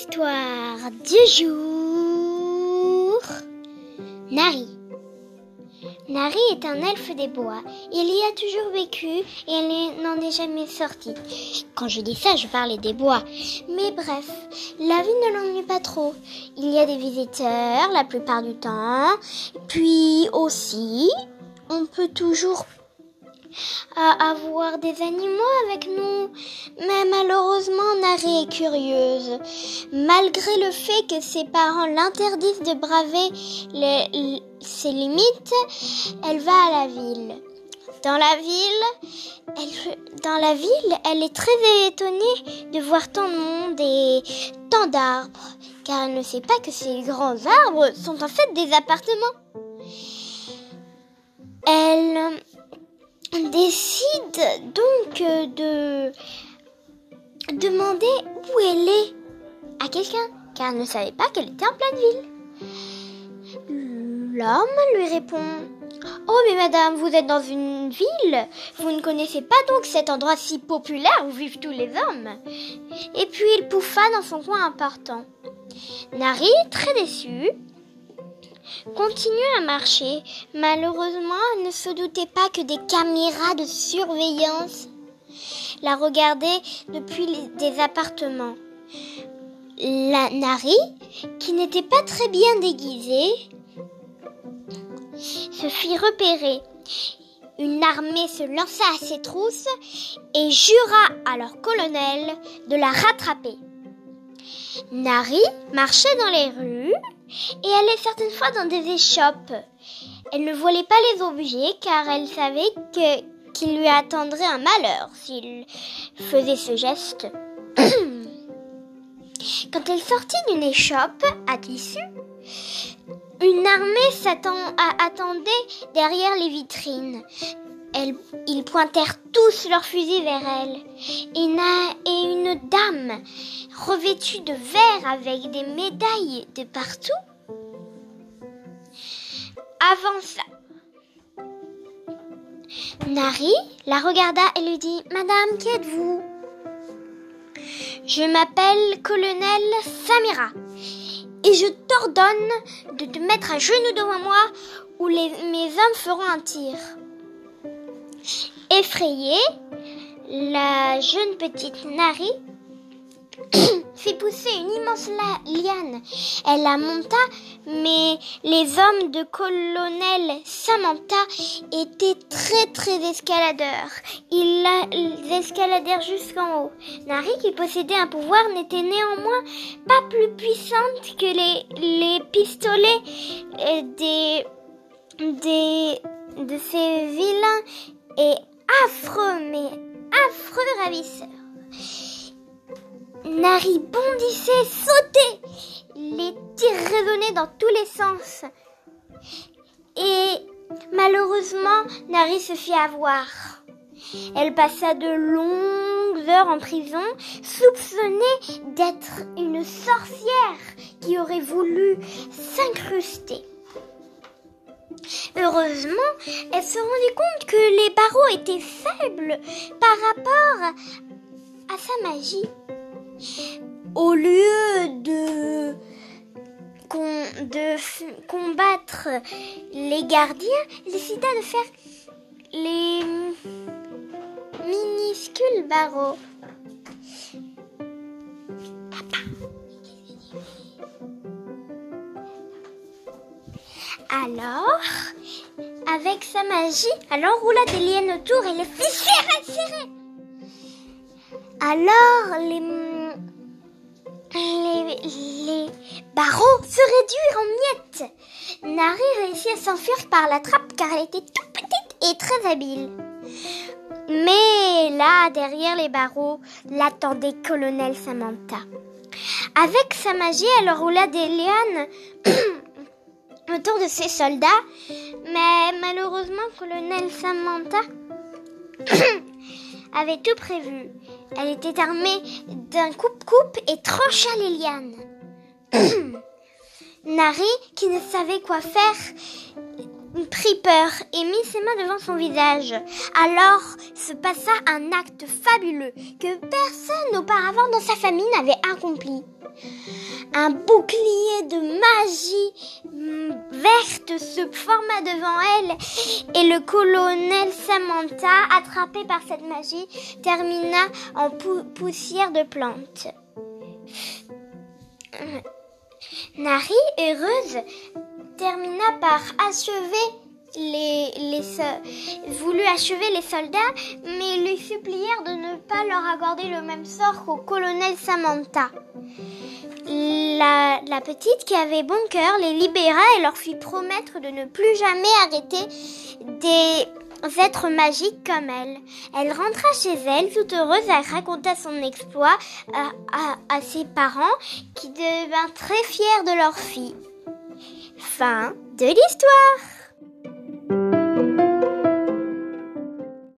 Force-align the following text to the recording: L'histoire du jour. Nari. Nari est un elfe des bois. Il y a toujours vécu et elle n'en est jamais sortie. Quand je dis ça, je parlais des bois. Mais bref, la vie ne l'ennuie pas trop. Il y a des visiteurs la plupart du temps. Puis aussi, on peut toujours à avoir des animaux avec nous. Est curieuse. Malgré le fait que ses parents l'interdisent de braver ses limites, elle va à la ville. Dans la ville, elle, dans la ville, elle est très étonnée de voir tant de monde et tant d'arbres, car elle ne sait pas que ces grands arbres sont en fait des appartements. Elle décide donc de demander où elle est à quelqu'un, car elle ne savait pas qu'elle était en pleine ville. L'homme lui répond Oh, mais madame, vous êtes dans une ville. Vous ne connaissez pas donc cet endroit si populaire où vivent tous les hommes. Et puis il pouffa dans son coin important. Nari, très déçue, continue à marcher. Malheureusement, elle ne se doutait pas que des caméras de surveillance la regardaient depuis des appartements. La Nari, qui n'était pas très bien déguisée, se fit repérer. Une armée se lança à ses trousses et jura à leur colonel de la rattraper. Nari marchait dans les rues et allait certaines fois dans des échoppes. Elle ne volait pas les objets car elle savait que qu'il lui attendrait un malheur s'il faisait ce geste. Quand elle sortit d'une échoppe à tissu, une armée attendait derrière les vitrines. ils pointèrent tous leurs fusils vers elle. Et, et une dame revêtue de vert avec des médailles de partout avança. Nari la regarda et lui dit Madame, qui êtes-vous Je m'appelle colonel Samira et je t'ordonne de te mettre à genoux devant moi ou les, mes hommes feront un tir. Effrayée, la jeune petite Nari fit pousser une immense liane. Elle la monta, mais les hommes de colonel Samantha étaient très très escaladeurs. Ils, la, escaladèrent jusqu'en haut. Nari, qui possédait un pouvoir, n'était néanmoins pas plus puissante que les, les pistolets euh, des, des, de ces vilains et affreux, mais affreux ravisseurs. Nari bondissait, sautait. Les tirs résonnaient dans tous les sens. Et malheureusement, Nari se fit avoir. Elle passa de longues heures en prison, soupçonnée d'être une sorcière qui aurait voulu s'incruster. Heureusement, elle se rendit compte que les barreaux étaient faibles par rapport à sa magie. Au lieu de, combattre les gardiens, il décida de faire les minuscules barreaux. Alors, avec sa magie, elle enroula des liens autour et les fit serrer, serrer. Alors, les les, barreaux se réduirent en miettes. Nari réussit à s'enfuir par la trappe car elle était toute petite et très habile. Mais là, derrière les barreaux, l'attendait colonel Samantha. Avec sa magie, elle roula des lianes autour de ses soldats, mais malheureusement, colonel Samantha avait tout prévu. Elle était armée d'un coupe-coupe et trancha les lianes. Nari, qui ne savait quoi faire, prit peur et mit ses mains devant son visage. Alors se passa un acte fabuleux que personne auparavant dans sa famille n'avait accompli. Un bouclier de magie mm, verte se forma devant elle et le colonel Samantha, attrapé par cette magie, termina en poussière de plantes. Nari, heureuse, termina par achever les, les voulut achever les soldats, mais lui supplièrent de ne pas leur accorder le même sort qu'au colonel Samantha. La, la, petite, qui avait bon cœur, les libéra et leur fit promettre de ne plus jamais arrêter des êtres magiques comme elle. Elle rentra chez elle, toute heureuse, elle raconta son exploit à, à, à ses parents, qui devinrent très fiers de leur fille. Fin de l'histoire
L'histoire 0.00 0.90
du 1.04 1.44
jour. 1.44 3.20
Nari. 4.30 4.66
Nari 6.08 6.38
est 6.52 6.64
un 6.64 6.76
elfe 6.76 7.14
des 7.14 7.28
bois. 7.28 7.60
Il 7.92 8.08
y 8.08 8.22
a 8.22 8.32
toujours 8.32 8.72
vécu 8.72 9.06
et 9.06 9.24
elle 9.46 10.02
n'en 10.02 10.16
est 10.26 10.30
jamais 10.30 10.66
sortie. 10.66 11.12
Quand 11.74 11.88
je 11.88 12.00
dis 12.00 12.14
ça, 12.14 12.34
je 12.34 12.46
parlais 12.46 12.78
des 12.78 12.94
bois. 12.94 13.22
Mais 13.68 13.90
bref, 13.90 14.30
la 14.78 15.02
vie 15.02 15.18
ne 15.22 15.34
l'ennuie 15.34 15.66
pas 15.66 15.80
trop. 15.80 16.14
Il 16.56 16.70
y 16.72 16.78
a 16.78 16.86
des 16.86 16.96
visiteurs 16.96 17.92
la 17.92 18.04
plupart 18.04 18.42
du 18.42 18.54
temps. 18.54 19.10
Puis 19.68 20.30
aussi, 20.32 21.10
on 21.68 21.84
peut 21.84 22.08
toujours 22.08 22.64
à 23.96 24.30
avoir 24.30 24.78
des 24.78 25.02
animaux 25.02 25.54
avec 25.66 25.88
nous. 25.88 26.30
Est 28.22 28.52
curieuse. 28.52 29.38
Malgré 29.92 30.56
le 30.58 30.70
fait 30.70 31.06
que 31.08 31.22
ses 31.22 31.44
parents 31.44 31.86
l'interdisent 31.86 32.60
de 32.60 32.74
braver 32.74 33.30
ses 34.60 34.92
limites, 34.92 35.54
elle 36.28 36.40
va 36.40 36.52
à 36.52 36.70
la 36.82 36.86
ville. 36.88 37.40
Dans 38.04 38.18
la 38.18 38.36
ville, 38.36 38.84
elle, 39.56 39.96
dans 40.22 40.36
la 40.36 40.52
ville, 40.52 40.98
elle 41.10 41.22
est 41.22 41.34
très 41.34 41.86
étonnée 41.86 42.68
de 42.72 42.80
voir 42.80 43.10
tant 43.10 43.26
de 43.26 43.36
monde 43.36 43.80
et 43.80 44.22
tant 44.68 44.86
d'arbres, 44.86 45.56
car 45.84 46.04
elle 46.04 46.14
ne 46.14 46.22
sait 46.22 46.42
pas 46.42 46.58
que 46.62 46.70
ces 46.70 47.00
grands 47.00 47.36
arbres 47.66 47.90
sont 47.94 48.22
en 48.22 48.28
fait 48.28 48.52
des 48.52 48.70
appartements. 48.74 49.36
Elle 51.66 52.42
décide 53.50 54.74
donc 54.74 55.22
de 55.56 56.12
demander 57.58 58.06
où 58.26 58.60
elle 58.60 58.88
est 58.88 59.14
à 59.84 59.88
quelqu'un, 59.88 60.28
car 60.54 60.72
elle 60.72 60.78
ne 60.78 60.84
savait 60.84 61.12
pas 61.12 61.28
qu'elle 61.28 61.48
était 61.48 61.66
en 61.66 61.74
pleine 61.74 61.98
ville. 61.98 62.30
L'homme 64.38 64.96
lui 64.96 65.08
répond 65.08 65.38
Oh, 66.28 66.38
mais 66.48 66.56
madame, 66.56 66.94
vous 66.94 67.08
êtes 67.08 67.26
dans 67.26 67.42
une 67.42 67.90
ville. 67.90 68.48
Vous 68.78 68.90
ne 68.90 69.00
connaissez 69.00 69.42
pas 69.42 69.56
donc 69.68 69.84
cet 69.84 70.08
endroit 70.08 70.36
si 70.36 70.58
populaire 70.58 71.26
où 71.26 71.30
vivent 71.30 71.58
tous 71.58 71.70
les 71.70 71.88
hommes. 71.88 72.28
Et 73.16 73.26
puis 73.26 73.44
il 73.58 73.68
pouffa 73.68 74.00
dans 74.14 74.22
son 74.22 74.40
coin 74.40 74.64
important. 74.64 75.24
Nari, 76.16 76.48
très 76.70 76.94
déçue, 76.94 77.50
continue 78.94 79.58
à 79.58 79.62
marcher. 79.62 80.22
Malheureusement, 80.54 81.34
elle 81.56 81.66
ne 81.66 81.70
se 81.70 81.90
doutait 81.90 82.26
pas 82.26 82.48
que 82.52 82.62
des 82.62 82.78
caméras 82.88 83.54
de 83.54 83.64
surveillance 83.64 84.88
la 85.82 85.96
regardaient 85.96 86.60
depuis 86.88 87.26
des 87.58 87.80
appartements. 87.80 88.54
La 89.78 90.28
Nari, 90.30 90.76
qui 91.38 91.52
n'était 91.52 91.82
pas 91.82 92.02
très 92.02 92.28
bien 92.28 92.58
déguisée, 92.60 93.30
se 95.14 95.68
fit 95.68 95.96
repérer. 95.96 96.60
Une 97.58 97.82
armée 97.82 98.28
se 98.28 98.42
lança 98.42 98.84
à 98.94 99.04
ses 99.04 99.20
trousses 99.20 99.68
et 100.34 100.50
jura 100.50 101.14
à 101.26 101.36
leur 101.36 101.60
colonel 101.60 102.36
de 102.68 102.76
la 102.76 102.90
rattraper. 102.90 103.56
Nari 104.92 105.42
marchait 105.72 106.16
dans 106.18 106.30
les 106.30 106.48
rues 106.58 106.94
et 107.62 107.72
allait 107.72 107.96
certaines 107.98 108.30
fois 108.30 108.50
dans 108.52 108.68
des 108.68 108.90
échoppes. 108.90 109.52
Elle 110.32 110.44
ne 110.44 110.54
volait 110.54 110.84
pas 110.84 110.94
les 111.14 111.22
objets 111.22 111.74
car 111.80 112.08
elle 112.08 112.28
savait 112.28 112.72
que 112.94 113.24
qu'il 113.52 113.76
lui 113.78 113.88
attendrait 113.88 114.44
un 114.44 114.58
malheur 114.58 115.10
s'il 115.14 115.66
faisait 116.16 116.56
ce 116.56 116.76
geste. 116.76 117.26
Quand 119.72 119.88
elle 119.88 120.00
sortit 120.00 120.36
d'une 120.48 120.62
échoppe 120.62 121.24
à 121.46 121.56
tissu, 121.58 122.00
une 123.40 123.66
armée 123.66 124.12
attendait 125.04 125.50
derrière 125.94 126.36
les 126.36 126.50
vitrines. 126.50 127.22
ils 128.46 128.64
pointèrent 128.64 129.16
tous 129.32 129.68
leurs 129.70 129.84
fusils 129.84 130.24
vers 130.24 130.42
elle. 130.62 130.76
Et, 131.34 131.48
et 132.10 132.22
une 132.32 132.60
dame 132.68 133.22
revêtue 133.86 134.40
de 134.40 134.52
vert 134.52 135.10
avec 135.10 135.50
des 135.50 135.64
médailles 135.64 136.46
de 136.54 136.64
partout 136.64 137.12
avança. 139.80 140.42
Nari 143.10 143.52
la 143.86 143.98
regarda 143.98 144.42
et 144.56 144.60
lui 144.60 144.78
dit 144.78 145.02
Madame, 145.10 145.58
qui 145.58 145.68
êtes-vous 145.68 146.22
Je 148.06 148.22
m'appelle 148.22 149.02
colonel 149.02 149.62
Samira 149.82 150.50
et 151.42 151.54
je 151.54 151.66
t'ordonne 151.88 152.96
de 152.98 153.06
te 153.06 153.18
mettre 153.18 153.52
à 153.52 153.58
genoux 153.58 153.94
devant 153.96 154.20
moi 154.20 154.38
ou 155.00 155.08
les, 155.08 155.28
mes 155.50 155.66
hommes 155.66 155.96
feront 155.96 156.22
un 156.22 156.38
tir. 156.38 156.76
Effrayée, 158.78 159.42
la 160.28 161.00
jeune 161.00 161.36
petite 161.36 161.84
Nari 161.86 162.30
fit 163.94 164.14
pousser 164.14 164.50
une 164.56 164.70
immense 164.70 165.08
liane. 165.46 166.00
Elle 166.48 166.62
la 166.62 166.78
monta, 166.78 167.16
mais 167.66 168.18
les 168.44 168.78
hommes 168.78 169.10
de 169.10 169.22
colonel 169.24 170.40
Samantha 170.44 171.16
étaient 171.72 172.18
très 172.28 172.66
très 172.72 172.96
escaladeurs. 173.10 173.90
Ils, 174.30 174.62
la, 174.62 175.38
escaladèrent 175.38 176.02
jusqu'en 176.02 176.64
haut. 176.64 176.72
Nari, 177.06 177.30
qui 177.42 177.52
possédait 177.52 177.94
un 177.94 178.06
pouvoir, 178.06 178.42
n'était 178.54 178.82
néanmoins 178.82 179.42
pas 179.86 180.02
plus 180.08 180.30
puissante 180.36 181.16
que 181.18 181.26
les, 181.26 181.80
les 181.80 182.20
pistolets 182.32 183.02
euh, 183.58 183.82
des, 183.96 184.44
des, 185.18 186.44
de 186.44 186.58
ces 186.58 187.06
vilains 187.06 187.62
et 188.16 188.34
affreux, 188.84 189.40
mais 189.50 189.68
affreux 190.28 190.84
ravisseurs. 190.84 191.28
Nari 193.30 193.78
bondissait, 193.78 194.64
sautait. 194.64 195.40
Les 195.94 196.34
tirs 196.56 196.90
résonnaient 196.90 197.32
dans 197.32 197.48
tous 197.58 197.68
les 197.68 197.86
sens. 197.86 198.44
Et 199.96 200.34
malheureusement, 200.92 201.84
Nari 202.08 202.40
se 202.40 202.54
fit 202.54 202.72
avoir. 202.72 203.26
Elle 204.36 204.54
passa 204.54 204.94
de 204.94 205.06
longues 205.06 206.28
heures 206.28 206.48
en 206.48 206.58
prison, 206.58 207.02
soupçonnée 207.42 208.64
d'être 208.74 209.22
une 209.36 209.64
sorcière 209.64 210.58
qui 211.00 211.18
aurait 211.18 211.40
voulu 211.40 211.98
s'incruster. 212.32 213.44
Heureusement, 215.36 216.10
elle 216.52 216.62
se 216.62 216.78
rendit 216.78 217.14
compte 217.14 217.46
que 217.46 217.56
les 217.56 217.94
barreaux 217.94 218.40
étaient 218.40 218.60
faibles 218.60 219.38
par 219.78 219.96
rapport 220.08 220.74
à 221.72 221.78
sa 221.78 222.08
magie. 222.08 222.48
Au 223.94 224.14
lieu 224.14 224.88
de, 225.02 225.74
combattre 228.26 229.08
les 229.72 230.04
gardiens, 230.04 230.48
il 230.86 230.92
décida 230.92 231.26
de 231.36 231.42
faire 231.42 231.60
les 232.52 233.00
minuscules 234.64 235.68
barreaux. 235.68 236.18
Alors, 244.08 244.80
avec 245.94 246.24
sa 246.24 246.42
magie, 246.44 246.86
elle 247.10 247.26
enroula 247.26 247.64
des 247.66 247.80
liens 247.80 248.16
autour 248.16 248.44
et 248.44 248.56
les 248.56 248.64
fit 248.64 248.82
serrer, 248.82 249.44
serrer. 249.44 249.90
Alors, 251.60 252.38
les 252.40 252.89
les, 254.34 255.66
barreaux 256.14 256.62
se 256.62 256.80
réduirent 256.92 257.38
en 257.38 257.44
miettes. 257.44 258.12
Nari 258.62 259.00
réussit 259.22 259.52
à 259.52 259.56
s'enfuir 259.56 260.08
par 260.10 260.28
la 260.28 260.40
trappe 260.40 260.74
car 260.76 260.88
elle 260.92 261.04
était 261.04 261.20
toute 261.20 261.52
petite 261.52 262.10
et 262.10 262.16
très 262.16 262.50
habile. 262.50 262.90
Mais 264.08 264.90
là, 264.96 265.30
derrière 265.30 265.76
les 265.76 265.88
barreaux, 265.88 266.40
l'attendait 266.70 267.34
colonel 267.46 267.96
Samantha. 267.96 268.58
Avec 269.54 269.94
sa 269.94 270.14
magie, 270.14 270.44
elle 270.60 270.70
roula 270.70 271.06
des 271.06 271.26
lianes 271.26 271.88
autour 273.54 273.78
de 273.78 273.88
ses 273.88 274.08
soldats, 274.08 274.46
mais 275.24 275.78
malheureusement, 275.80 276.42
colonel 276.58 277.10
Samantha 277.10 277.80
avait 279.94 280.18
tout 280.18 280.36
prévu. 280.36 280.90
Elle 281.36 281.48
était 281.48 281.80
armée 281.80 282.22
d'un 282.48 282.92
coupe-coupe 282.92 283.58
et 283.68 283.80
trancha 283.82 284.28
les 284.38 284.58
lianes. 284.58 284.96
Nari, 287.04 287.42
qui 287.76 287.88
ne 287.88 288.00
savait 288.00 288.40
quoi 288.40 288.60
faire, 288.60 288.94
prit 290.30 290.60
peur 290.62 290.90
et 291.12 291.24
mit 291.24 291.44
ses 291.44 291.60
mains 291.60 291.82
devant 291.82 291.98
son 291.98 292.16
visage. 292.16 292.74
Alors 293.24 293.62
se 293.94 294.12
passa 294.14 294.52
un 294.66 294.92
acte 294.92 295.24
fabuleux 295.26 295.92
que 296.18 296.36
personne 296.38 297.18
auparavant 297.18 297.68
dans 297.72 297.80
sa 297.80 297.96
famille 297.96 298.24
n'avait 298.36 298.60
accompli. 298.72 299.22
Un 300.32 300.50
bouclier 300.50 301.42
de 301.50 301.56
magie 301.80 302.84
mm, 302.84 303.34
verte 303.50 304.18
se 304.18 304.48
forma 304.52 305.00
devant 305.02 305.40
elle 305.58 306.40
et 306.40 306.48
le 306.48 306.60
colonel 306.60 307.52
Samantha, 307.52 308.56
attrapé 308.56 309.04
par 309.04 309.20
cette 309.26 309.42
magie, 309.42 309.88
termina 310.22 310.86
en 311.16 311.30
poussière 311.74 312.30
de 312.30 312.44
plantes. 312.44 313.08
Nari, 316.38 316.74
heureuse, 316.98 317.58
termina 318.40 318.84
par 319.02 319.20
achever 319.48 320.06
les, 320.56 321.10
les 321.30 321.42
voulut 322.38 322.64
achever 322.74 323.10
les 323.14 323.20
soldats, 323.20 323.58
mais 324.02 324.38
lui 324.38 324.56
supplièrent 324.56 325.22
de 325.26 325.32
ne 325.32 325.56
pas 325.56 325.84
leur 325.86 326.02
accorder 326.14 326.48
le 326.48 326.62
même 326.62 326.86
sort 326.86 327.26
qu'au 327.26 327.36
colonel 327.36 327.96
Samantha. 327.98 328.70
La, 329.86 330.80
la, 330.86 331.00
petite, 331.02 331.44
qui 331.44 331.54
avait 331.54 331.82
bon 331.82 331.98
cœur, 332.08 332.38
les 332.40 332.54
libéra 332.54 333.02
et 333.18 333.22
leur 333.22 333.36
fit 333.36 333.56
promettre 333.56 334.20
de 334.20 334.28
ne 334.28 334.46
plus 334.46 334.74
jamais 334.76 335.16
arrêter 335.26 335.66
des 336.40 337.40
êtres 337.42 337.68
magiques 337.68 338.24
comme 338.24 338.48
elle. 338.48 338.78
Elle 339.18 339.32
rentra 339.32 339.72
chez 339.74 339.98
elle, 340.06 340.32
toute 340.32 340.54
heureuse, 340.54 340.88
elle 340.88 341.14
raconta 341.14 341.54
son 341.54 341.76
exploit 341.82 342.38
à, 342.72 342.88
à, 343.12 343.56
à 343.56 343.60
ses 343.60 343.84
parents, 343.84 344.38
qui 344.74 344.88
devinrent 344.88 345.54
très 345.54 345.82
fiers 345.84 346.24
de 346.24 346.36
leur 346.38 346.56
fille. 346.56 346.96
Fin 348.00 348.54
de 348.78 348.86
l'histoire 348.86 349.79